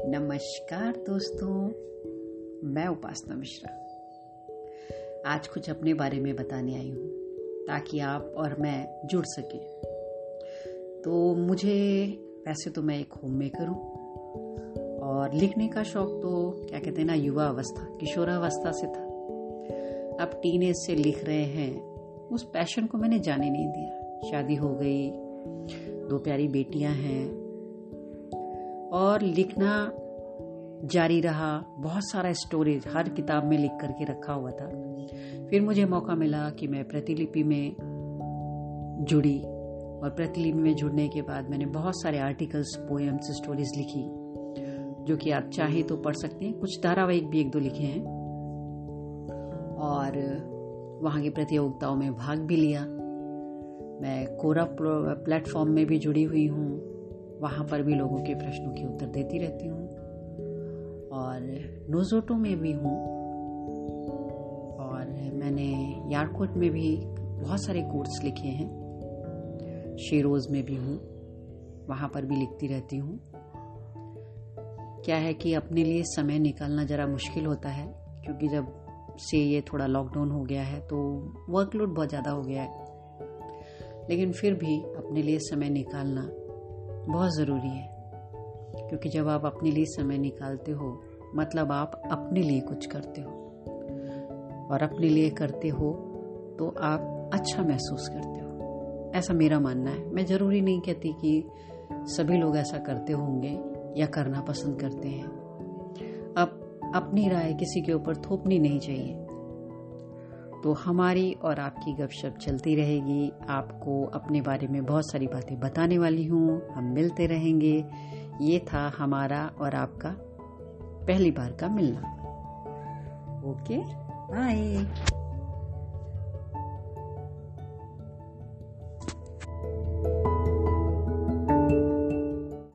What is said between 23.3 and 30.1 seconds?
नहीं दिया। शादी हो गई, दो प्यारी बेटियाँ हैं और लिखना